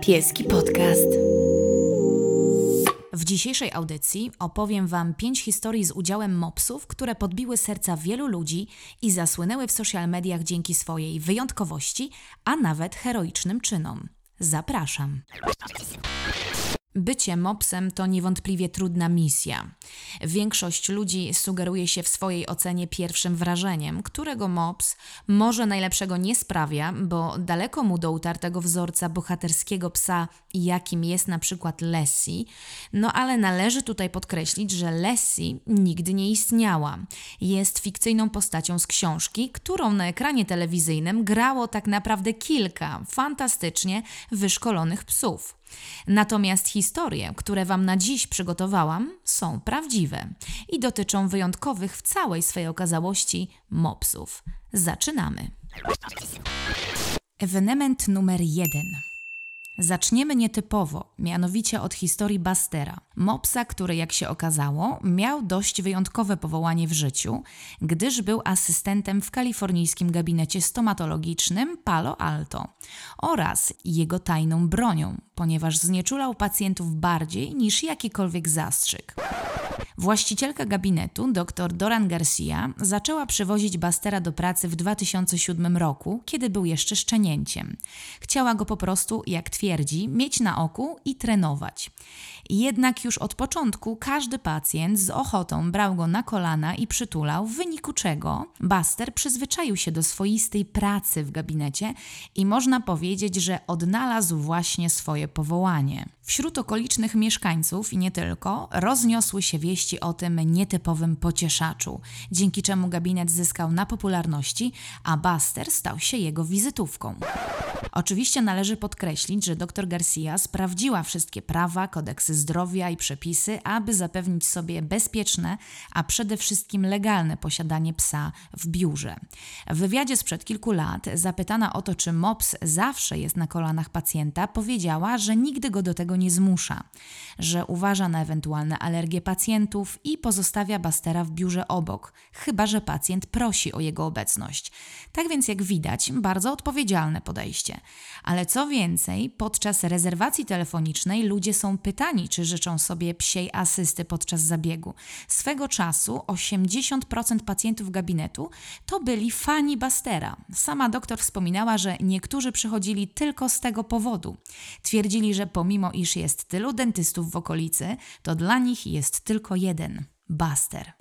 [0.00, 1.08] Pieski Podcast.
[3.12, 8.66] W dzisiejszej audycji opowiem Wam pięć historii z udziałem mopsów, które podbiły serca wielu ludzi
[9.02, 12.10] i zasłynęły w social mediach dzięki swojej wyjątkowości,
[12.44, 14.08] a nawet heroicznym czynom.
[14.38, 15.20] Zapraszam.
[16.94, 19.70] Bycie mopsem to niewątpliwie trudna misja.
[20.20, 24.96] Większość ludzi sugeruje się w swojej ocenie pierwszym wrażeniem, którego mops
[25.28, 31.38] może najlepszego nie sprawia, bo daleko mu do utartego wzorca bohaterskiego psa, jakim jest na
[31.38, 32.46] przykład Lessie.
[32.92, 36.98] No ale należy tutaj podkreślić, że Lessie nigdy nie istniała.
[37.40, 45.04] Jest fikcyjną postacią z książki, którą na ekranie telewizyjnym grało tak naprawdę kilka fantastycznie wyszkolonych
[45.04, 45.61] psów.
[46.06, 50.28] Natomiast historie, które Wam na dziś przygotowałam, są prawdziwe
[50.68, 54.44] i dotyczą wyjątkowych w całej swej okazałości mopsów.
[54.72, 55.50] Zaczynamy.
[57.38, 59.11] Ewenement numer jeden.
[59.78, 66.88] Zaczniemy nietypowo, mianowicie od historii Bastera, mopsa, który jak się okazało miał dość wyjątkowe powołanie
[66.88, 67.42] w życiu,
[67.80, 72.68] gdyż był asystentem w kalifornijskim gabinecie stomatologicznym Palo Alto
[73.18, 79.14] oraz jego tajną bronią, ponieważ znieczulał pacjentów bardziej niż jakikolwiek zastrzyk.
[80.02, 86.64] Właścicielka gabinetu, dr Doran Garcia, zaczęła przywozić Bastera do pracy w 2007 roku, kiedy był
[86.64, 87.76] jeszcze szczenięciem.
[88.20, 91.90] Chciała go po prostu, jak twierdzi, mieć na oku i trenować.
[92.50, 97.56] Jednak już od początku każdy pacjent z ochotą brał go na kolana i przytulał, w
[97.56, 101.94] wyniku czego Buster przyzwyczaił się do swoistej pracy w gabinecie
[102.34, 106.06] i można powiedzieć, że odnalazł właśnie swoje powołanie.
[106.22, 112.00] Wśród okolicznych mieszkańców i nie tylko rozniosły się wieści o tym nietypowym pocieszaczu,
[112.32, 114.72] dzięki czemu gabinet zyskał na popularności,
[115.04, 117.14] a Buster stał się jego wizytówką.
[117.92, 124.48] Oczywiście należy podkreślić, że dr Garcia sprawdziła wszystkie prawa, kodeksy zdrowia i przepisy, aby zapewnić
[124.48, 125.58] sobie bezpieczne,
[125.92, 129.16] a przede wszystkim legalne posiadanie psa w biurze.
[129.70, 134.48] W wywiadzie sprzed kilku lat, zapytana o to, czy MOPS zawsze jest na kolanach pacjenta,
[134.48, 136.84] powiedziała, że nigdy go do tego nie zmusza,
[137.38, 143.26] że uważa na ewentualne alergie pacjentów i pozostawia Bastera w biurze obok, chyba że pacjent
[143.26, 144.72] prosi o jego obecność.
[145.12, 147.80] Tak więc, jak widać, bardzo odpowiedzialne podejście.
[148.22, 154.40] Ale co więcej, podczas rezerwacji telefonicznej ludzie są pytani, czy życzą sobie psiej asysty podczas
[154.40, 154.94] zabiegu.
[155.28, 158.50] Swego czasu 80% pacjentów gabinetu
[158.86, 160.36] to byli fani Bastera.
[160.54, 164.36] Sama doktor wspominała, że niektórzy przychodzili tylko z tego powodu.
[164.82, 169.71] Twierdzili, że pomimo iż jest tylu dentystów w okolicy, to dla nich jest tylko jeden
[170.28, 170.92] Buster.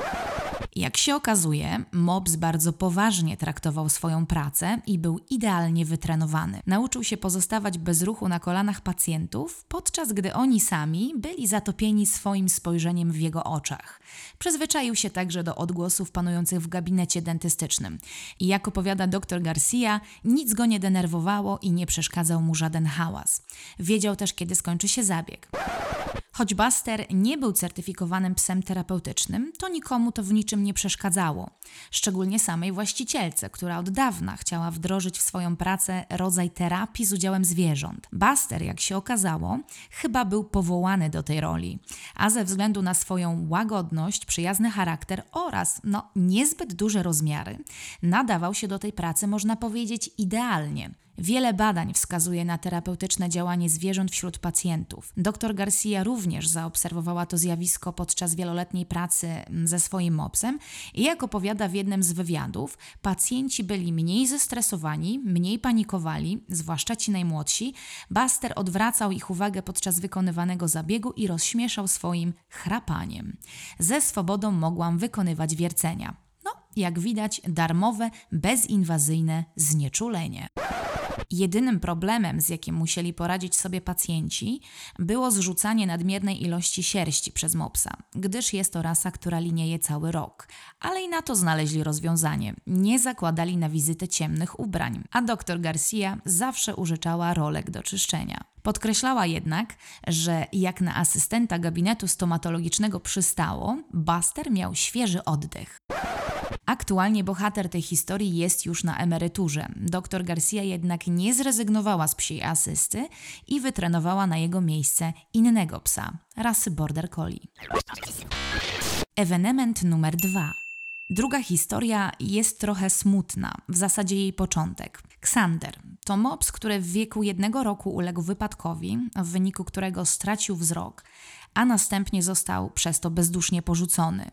[0.76, 6.60] Jak się okazuje, Mobs bardzo poważnie traktował swoją pracę i był idealnie wytrenowany.
[6.68, 12.50] Nauczył się pozostawać bez ruchu na kolanach pacjentów, podczas gdy oni sami byli zatopieni swoim
[12.50, 14.02] spojrzeniem w jego oczach.
[14.40, 17.98] Przyzwyczaił się także do odgłosów panujących w gabinecie dentystycznym.
[18.40, 23.42] I jak opowiada dr Garcia, nic go nie denerwowało i nie przeszkadzał mu żaden hałas.
[23.80, 25.50] Wiedział też, kiedy skończy się zabieg.
[26.42, 31.50] Choć Buster nie był certyfikowanym psem terapeutycznym, to nikomu to w niczym nie przeszkadzało.
[31.92, 37.46] Szczególnie samej właścicielce, która od dawna chciała wdrożyć w swoją pracę rodzaj terapii z udziałem
[37.46, 38.08] zwierząt.
[38.14, 39.60] Buster, jak się okazało,
[39.92, 41.80] chyba był powołany do tej roli,
[42.16, 47.58] a ze względu na swoją łagodność, przyjazny charakter oraz no, niezbyt duże rozmiary,
[48.04, 50.92] nadawał się do tej pracy, można powiedzieć, idealnie.
[51.22, 55.14] Wiele badań wskazuje na terapeutyczne działanie zwierząt wśród pacjentów.
[55.18, 60.60] Dr Garcia również zaobserwowała to zjawisko podczas wieloletniej pracy mm, ze swoim mopsem
[60.94, 67.12] i jak opowiada w jednym z wywiadów, pacjenci byli mniej zestresowani, mniej panikowali, zwłaszcza ci
[67.12, 67.74] najmłodsi.
[68.12, 73.38] Buster odwracał ich uwagę podczas wykonywanego zabiegu i rozśmieszał swoim chrapaniem.
[73.80, 76.16] Ze swobodą mogłam wykonywać wiercenia.
[76.44, 80.48] No, jak widać, darmowe, bezinwazyjne znieczulenie.
[81.32, 84.62] Jedynym problemem, z jakim musieli poradzić sobie pacjenci,
[85.00, 90.48] było zrzucanie nadmiernej ilości sierści przez mopsa, gdyż jest to rasa, która linieje cały rok.
[90.80, 92.54] Ale i na to znaleźli rozwiązanie.
[92.68, 98.44] Nie zakładali na wizytę ciemnych ubrań, a dr Garcia zawsze użyczała rolek do czyszczenia.
[98.64, 99.76] Podkreślała jednak,
[100.08, 105.80] że jak na asystenta gabinetu stomatologicznego przystało, Buster miał świeży oddech.
[106.66, 109.68] Aktualnie bohater tej historii jest już na emeryturze.
[109.76, 113.08] Dr Garcia jednak nie zrezygnowała z psiej asysty
[113.48, 117.48] i wytrenowała na jego miejsce innego psa, rasy Border Collie.
[119.16, 120.54] Ewenement numer dwa.
[121.10, 125.02] Druga historia jest trochę smutna, w zasadzie jej początek.
[125.20, 131.04] Ksander To mops, który w wieku jednego roku uległ wypadkowi, w wyniku którego stracił wzrok,
[131.54, 134.32] a następnie został przez to bezdusznie porzucony.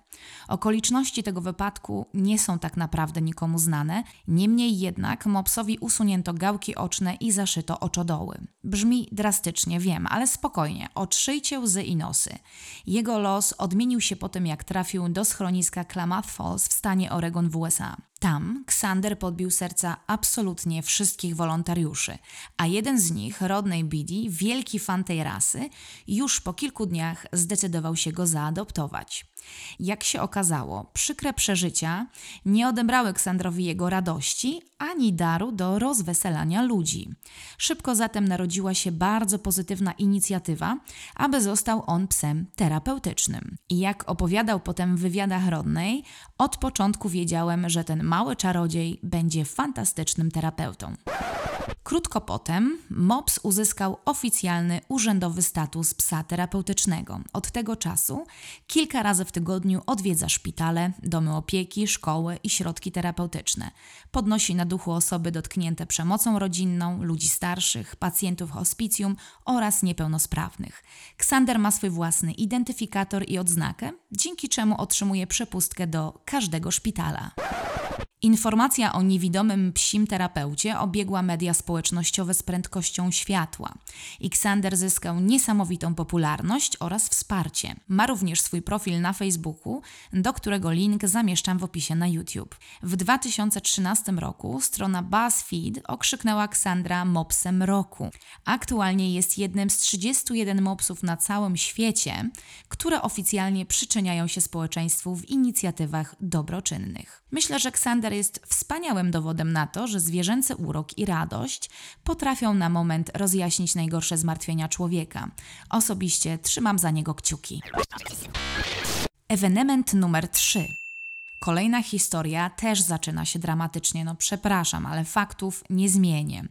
[0.48, 7.14] Okoliczności tego wypadku nie są tak naprawdę nikomu znane, niemniej jednak mopsowi usunięto gałki oczne
[7.14, 8.46] i zaszyto oczodoły.
[8.64, 12.38] Brzmi drastycznie, wiem, ale spokojnie, otrzyjcie łzy i nosy.
[12.86, 17.50] Jego los odmienił się po tym, jak trafił do schroniska Klamath Falls w stanie Oregon
[17.50, 17.96] w USA.
[18.18, 22.18] Tam Xander podbił serca absolutnie wszystkich wolontariuszy,
[22.56, 25.68] a jeden z nich, Rodney Beatty, wielki fan tej rasy,
[26.08, 29.26] już po kilku dniach zdecydował się go zaadoptować.
[29.80, 32.06] Jak się okazało, przykre przeżycia
[32.44, 37.10] nie odebrały Ksandrowi jego radości ani daru do rozweselania ludzi.
[37.58, 40.78] Szybko zatem narodziła się bardzo pozytywna inicjatywa,
[41.14, 43.56] aby został on psem terapeutycznym.
[43.68, 46.04] I jak opowiadał potem w wywiadach Rodney,
[46.38, 50.94] od początku wiedziałem, że ten mały czarodziej będzie fantastycznym terapeutą.
[51.82, 57.20] Krótko potem MOPS uzyskał oficjalny urzędowy status psa terapeutycznego.
[57.32, 58.24] Od tego czasu
[58.66, 63.70] kilka razy w tygodniu odwiedza szpitale, domy opieki, szkoły i środki terapeutyczne.
[64.10, 70.82] Podnosi na duchu osoby dotknięte przemocą rodzinną, ludzi starszych, pacjentów hospicjum oraz niepełnosprawnych.
[71.16, 77.30] Ksander ma swój własny identyfikator i odznakę, dzięki czemu otrzymuje przepustkę do każdego szpitala.
[78.22, 83.74] Informacja o niewidomym psim terapeucie obiegła media społecznościowe z prędkością światła.
[84.24, 87.76] Xander zyskał niesamowitą popularność oraz wsparcie.
[87.88, 92.56] Ma również swój profil na Facebooku, do którego link zamieszczam w opisie na YouTube.
[92.82, 98.10] W 2013 roku strona BuzzFeed okrzyknęła Ksandra mopsem roku.
[98.44, 102.30] Aktualnie jest jednym z 31 mopsów na całym świecie,
[102.68, 107.22] które oficjalnie przyczyniają się społeczeństwu w inicjatywach dobroczynnych.
[107.30, 111.37] Myślę, że Ksander jest wspaniałym dowodem na to, że zwierzęcy urok i radość
[112.04, 115.30] potrafią na moment rozjaśnić najgorsze zmartwienia człowieka.
[115.70, 117.62] Osobiście trzymam za niego kciuki.
[119.28, 120.68] Ewenement numer 3.
[121.40, 126.48] Kolejna historia też zaczyna się dramatycznie, no przepraszam, ale faktów nie zmienię.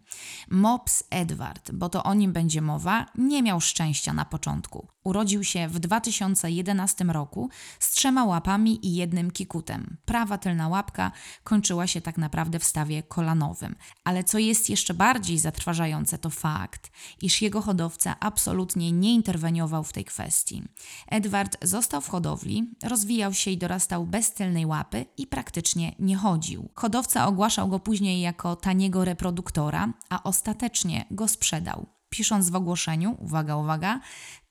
[0.50, 4.88] Mops Edward, bo to o nim będzie mowa, nie miał szczęścia na początku.
[5.08, 7.50] Urodził się w 2011 roku
[7.80, 9.98] z trzema łapami i jednym kikutem.
[10.06, 11.12] Prawa tylna łapka
[11.44, 13.76] kończyła się tak naprawdę w stawie kolanowym.
[14.04, 19.94] Ale co jest jeszcze bardziej zatrważające, to fakt, iż jego hodowca absolutnie nie interweniował w
[19.94, 20.64] tej kwestii.
[21.08, 26.70] Edward został w hodowli, rozwijał się i dorastał bez tylnej łapy i praktycznie nie chodził.
[26.76, 33.56] Hodowca ogłaszał go później jako taniego reproduktora, a ostatecznie go sprzedał pisząc w ogłoszeniu, uwaga,
[33.56, 34.00] uwaga,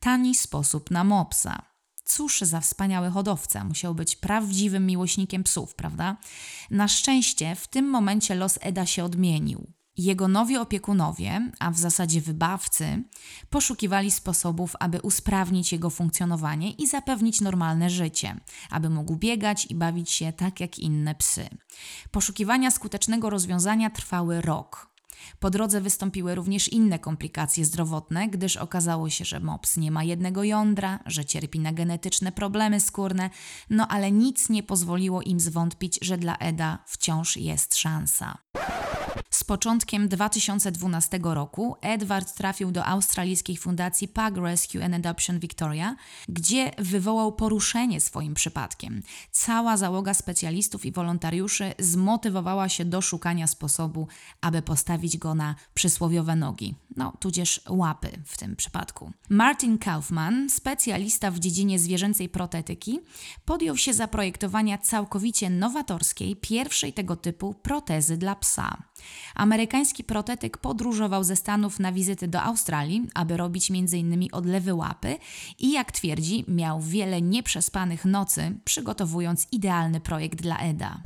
[0.00, 1.62] tani sposób na mopsa.
[2.04, 6.16] Cóż za wspaniały hodowca, musiał być prawdziwym miłośnikiem psów, prawda?
[6.70, 9.72] Na szczęście w tym momencie los Eda się odmienił.
[9.96, 13.04] Jego nowi opiekunowie, a w zasadzie wybawcy,
[13.50, 18.40] poszukiwali sposobów, aby usprawnić jego funkcjonowanie i zapewnić normalne życie,
[18.70, 21.48] aby mógł biegać i bawić się tak jak inne psy.
[22.10, 24.95] Poszukiwania skutecznego rozwiązania trwały rok.
[25.40, 30.44] Po drodze wystąpiły również inne komplikacje zdrowotne, gdyż okazało się, że mops nie ma jednego
[30.44, 33.30] jądra, że cierpi na genetyczne problemy skórne,
[33.70, 38.38] no ale nic nie pozwoliło im zwątpić, że dla Eda wciąż jest szansa.
[39.30, 45.96] Z początkiem 2012 roku Edward trafił do australijskiej fundacji Pug Rescue and Adoption Victoria,
[46.28, 49.02] gdzie wywołał poruszenie swoim przypadkiem.
[49.30, 54.08] Cała załoga specjalistów i wolontariuszy zmotywowała się do szukania sposobu,
[54.40, 59.12] aby postawić go na przysłowiowe nogi, no tudzież łapy w tym przypadku.
[59.28, 63.00] Martin Kaufman, specjalista w dziedzinie zwierzęcej protetyki,
[63.44, 68.82] podjął się zaprojektowania całkowicie nowatorskiej, pierwszej tego typu protezy dla psa.
[69.34, 74.28] Amerykański protetyk podróżował ze Stanów na wizyty do Australii, aby robić m.in.
[74.32, 75.18] odlewy łapy
[75.58, 81.00] i jak twierdzi, miał wiele nieprzespanych nocy, przygotowując idealny projekt dla Eda.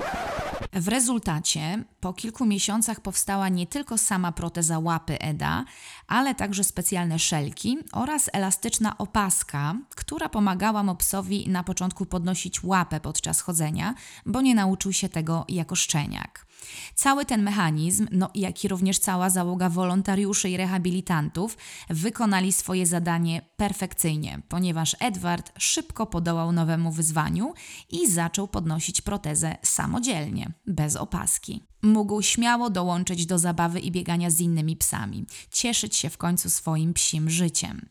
[0.73, 5.65] W rezultacie po kilku miesiącach powstała nie tylko sama proteza łapy Eda,
[6.07, 13.41] ale także specjalne szelki oraz elastyczna opaska, która pomagała mopsowi na początku podnosić łapę podczas
[13.41, 13.93] chodzenia,
[14.25, 16.50] bo nie nauczył się tego jako szczeniak.
[16.95, 21.57] Cały ten mechanizm, no jak i również cała załoga wolontariuszy i rehabilitantów
[21.89, 27.53] wykonali swoje zadanie perfekcyjnie, ponieważ Edward szybko podołał nowemu wyzwaniu
[27.89, 31.63] i zaczął podnosić protezę samodzielnie, bez opaski.
[31.81, 36.93] Mógł śmiało dołączyć do zabawy i biegania z innymi psami, cieszyć się w końcu swoim
[36.93, 37.89] psim życiem.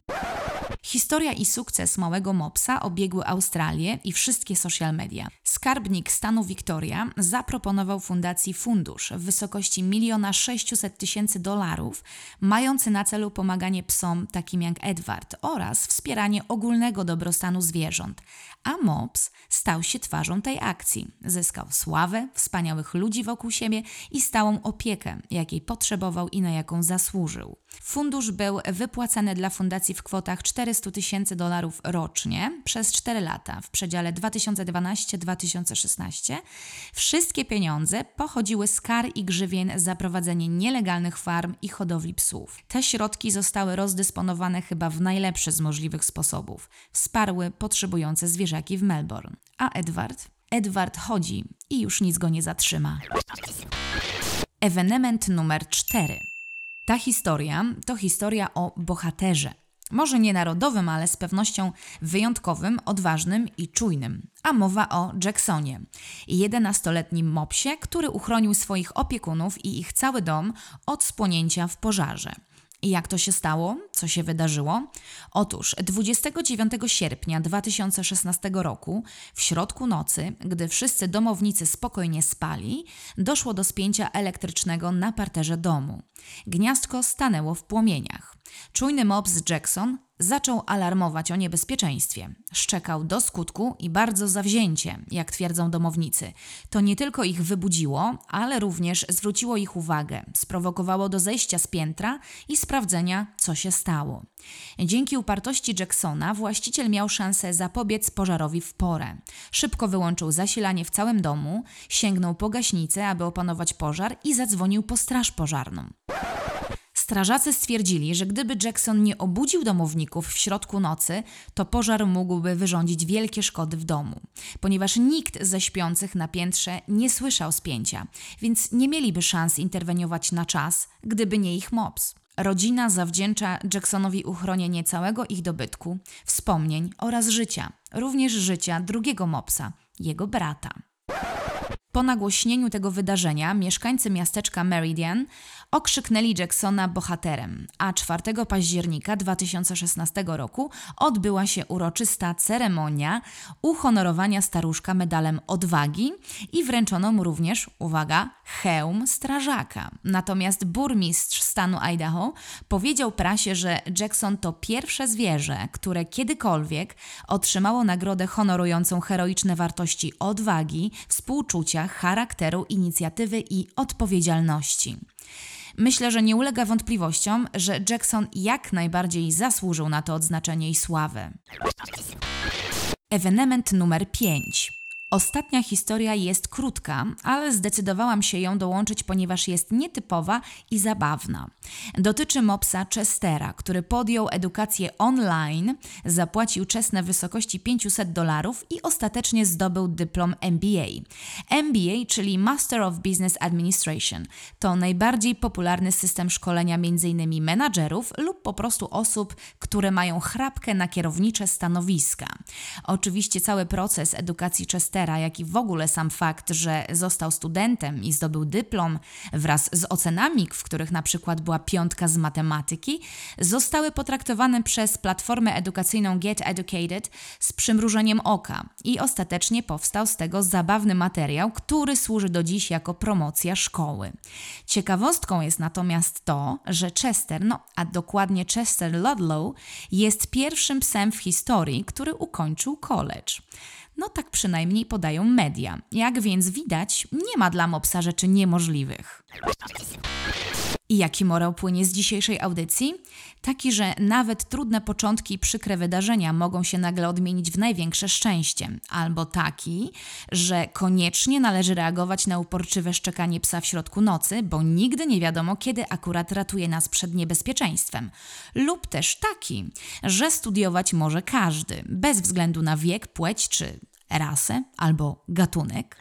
[0.83, 5.29] Historia i sukces małego mopsa obiegły Australię i wszystkie social media.
[5.45, 12.05] Skarbnik stanu Victoria zaproponował fundacji fundusz w wysokości 1 600 tysięcy dolarów,
[12.41, 18.23] mający na celu pomaganie psom takim jak Edward oraz wspieranie ogólnego dobrostanu zwierząt.
[18.65, 21.11] A mops stał się twarzą tej akcji.
[21.25, 27.57] Zyskał sławę, wspaniałych ludzi wokół siebie i stałą opiekę, jakiej potrzebował i na jaką zasłużył.
[27.83, 33.71] Fundusz był wypłacany dla fundacji w kwotach 400 tysięcy dolarów rocznie przez 4 lata w
[33.71, 36.37] przedziale 2012-2016.
[36.93, 42.59] Wszystkie pieniądze pochodziły z kar i grzywien za prowadzenie nielegalnych farm i hodowli psów.
[42.69, 46.71] Te środki zostały rozdysponowane chyba w najlepszy z możliwych sposobów.
[46.93, 49.37] Wsparły potrzebujące zwierzaki w Melbourne.
[49.59, 50.29] A Edward?
[50.51, 52.99] Edward chodzi i już nic go nie zatrzyma.
[54.61, 56.21] Ewenement numer 4.
[56.87, 59.60] Ta historia to historia o bohaterze.
[59.91, 64.27] Może nie narodowym, ale z pewnością wyjątkowym, odważnym i czujnym.
[64.43, 65.81] A mowa o Jacksonie,
[66.29, 70.53] 11-letnim mopsie, który uchronił swoich opiekunów i ich cały dom
[70.87, 72.35] od spłonięcia w pożarze.
[72.83, 73.77] I jak to się stało?
[73.93, 74.83] Co się wydarzyło?
[75.31, 79.05] Otóż 29 sierpnia 2016 roku,
[79.35, 82.85] w środku nocy, gdy wszyscy domownicy spokojnie spali,
[83.19, 86.03] doszło do spięcia elektrycznego na parterze domu.
[86.47, 88.40] Gniazdko stanęło w płomieniach.
[88.73, 92.35] Czujny mops Jackson zaczął alarmować o niebezpieczeństwie.
[92.53, 96.33] Szczekał do skutku i bardzo zawzięcie, jak twierdzą domownicy.
[96.71, 102.19] To nie tylko ich wybudziło, ale również zwróciło ich uwagę, sprowokowało do zejścia z piętra
[102.49, 104.23] i sprawdzenia, co się stało.
[104.79, 109.17] Dzięki upartości Jacksona właściciel miał szansę zapobiec pożarowi w porę.
[109.51, 114.97] Szybko wyłączył zasilanie w całym domu, sięgnął po gaśnicę, aby opanować pożar i zadzwonił po
[114.97, 115.91] straż pożarną.
[117.11, 121.23] Strażacy stwierdzili, że gdyby Jackson nie obudził domowników w środku nocy,
[121.55, 124.21] to pożar mógłby wyrządzić wielkie szkody w domu,
[124.61, 128.07] ponieważ nikt ze śpiących na piętrze nie słyszał spięcia,
[128.41, 132.15] więc nie mieliby szans interweniować na czas, gdyby nie ich mops.
[132.37, 140.27] Rodzina zawdzięcza Jacksonowi uchronienie całego ich dobytku, wspomnień oraz życia, również życia drugiego mopsa, jego
[140.27, 140.90] brata.
[141.93, 145.27] Po nagłośnieniu tego wydarzenia mieszkańcy miasteczka Meridian
[145.71, 153.21] okrzyknęli Jacksona bohaterem, a 4 października 2016 roku odbyła się uroczysta ceremonia
[153.63, 156.13] uhonorowania staruszka medalem odwagi
[156.53, 159.91] i wręczono mu również, uwaga, hełm strażaka.
[160.05, 162.33] Natomiast burmistrz stanu Idaho
[162.69, 166.97] powiedział prasie, że Jackson to pierwsze zwierzę, które kiedykolwiek
[167.29, 174.97] otrzymało nagrodę honorującą heroiczne wartości odwagi, współczucia, charakteru, inicjatywy i odpowiedzialności.
[175.79, 181.31] Myślę, że nie ulega wątpliwościom, że Jackson jak najbardziej zasłużył na to odznaczenie i sławę.
[183.11, 184.80] Ewenement numer 5.
[185.11, 190.41] Ostatnia historia jest krótka, ale zdecydowałam się ją dołączyć, ponieważ jest nietypowa
[190.71, 191.51] i zabawna.
[191.95, 199.89] Dotyczy mopsa Chestera, który podjął edukację online, zapłacił czesne wysokości 500 dolarów i ostatecznie zdobył
[199.89, 200.87] dyplom MBA.
[201.51, 204.27] MBA, czyli Master of Business Administration,
[204.59, 207.45] to najbardziej popularny system szkolenia m.in.
[207.45, 212.27] menadżerów lub po prostu osób, które mają chrapkę na kierownicze stanowiska.
[212.85, 218.13] Oczywiście cały proces edukacji Chestera jak i w ogóle sam fakt, że został studentem i
[218.13, 218.99] zdobył dyplom
[219.33, 223.01] wraz z ocenami, w których na przykład była piątka z matematyki,
[223.39, 230.43] zostały potraktowane przez platformę edukacyjną Get Educated z przymrużeniem oka i ostatecznie powstał z tego
[230.43, 234.13] zabawny materiał, który służy do dziś jako promocja szkoły.
[234.67, 239.55] Ciekawostką jest natomiast to, że Chester, no a dokładnie Chester Ludlow,
[239.93, 243.33] jest pierwszym psem w historii, który ukończył college.
[244.01, 245.79] No tak przynajmniej podają media.
[245.93, 249.23] Jak więc widać, nie ma dla mopsa rzeczy niemożliwych.
[250.89, 252.95] I jaki morał płynie z dzisiejszej audycji?
[253.41, 258.69] Taki, że nawet trudne początki i przykre wydarzenia mogą się nagle odmienić w największe szczęście.
[258.89, 259.91] Albo taki,
[260.33, 265.57] że koniecznie należy reagować na uporczywe szczekanie psa w środku nocy, bo nigdy nie wiadomo,
[265.57, 268.11] kiedy akurat ratuje nas przed niebezpieczeństwem.
[268.55, 269.71] Lub też taki,
[270.03, 275.97] że studiować może każdy, bez względu na wiek, płeć czy rasę albo gatunek.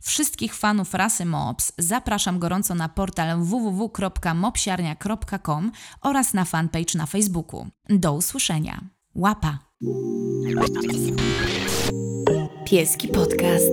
[0.00, 5.72] Wszystkich fanów rasy MOPS zapraszam gorąco na portal www.mopsiarnia.com
[6.02, 7.66] oraz na fanpage na Facebooku.
[7.88, 8.80] Do usłyszenia.
[9.14, 9.58] Łapa!
[12.64, 13.72] Pieski Podcast.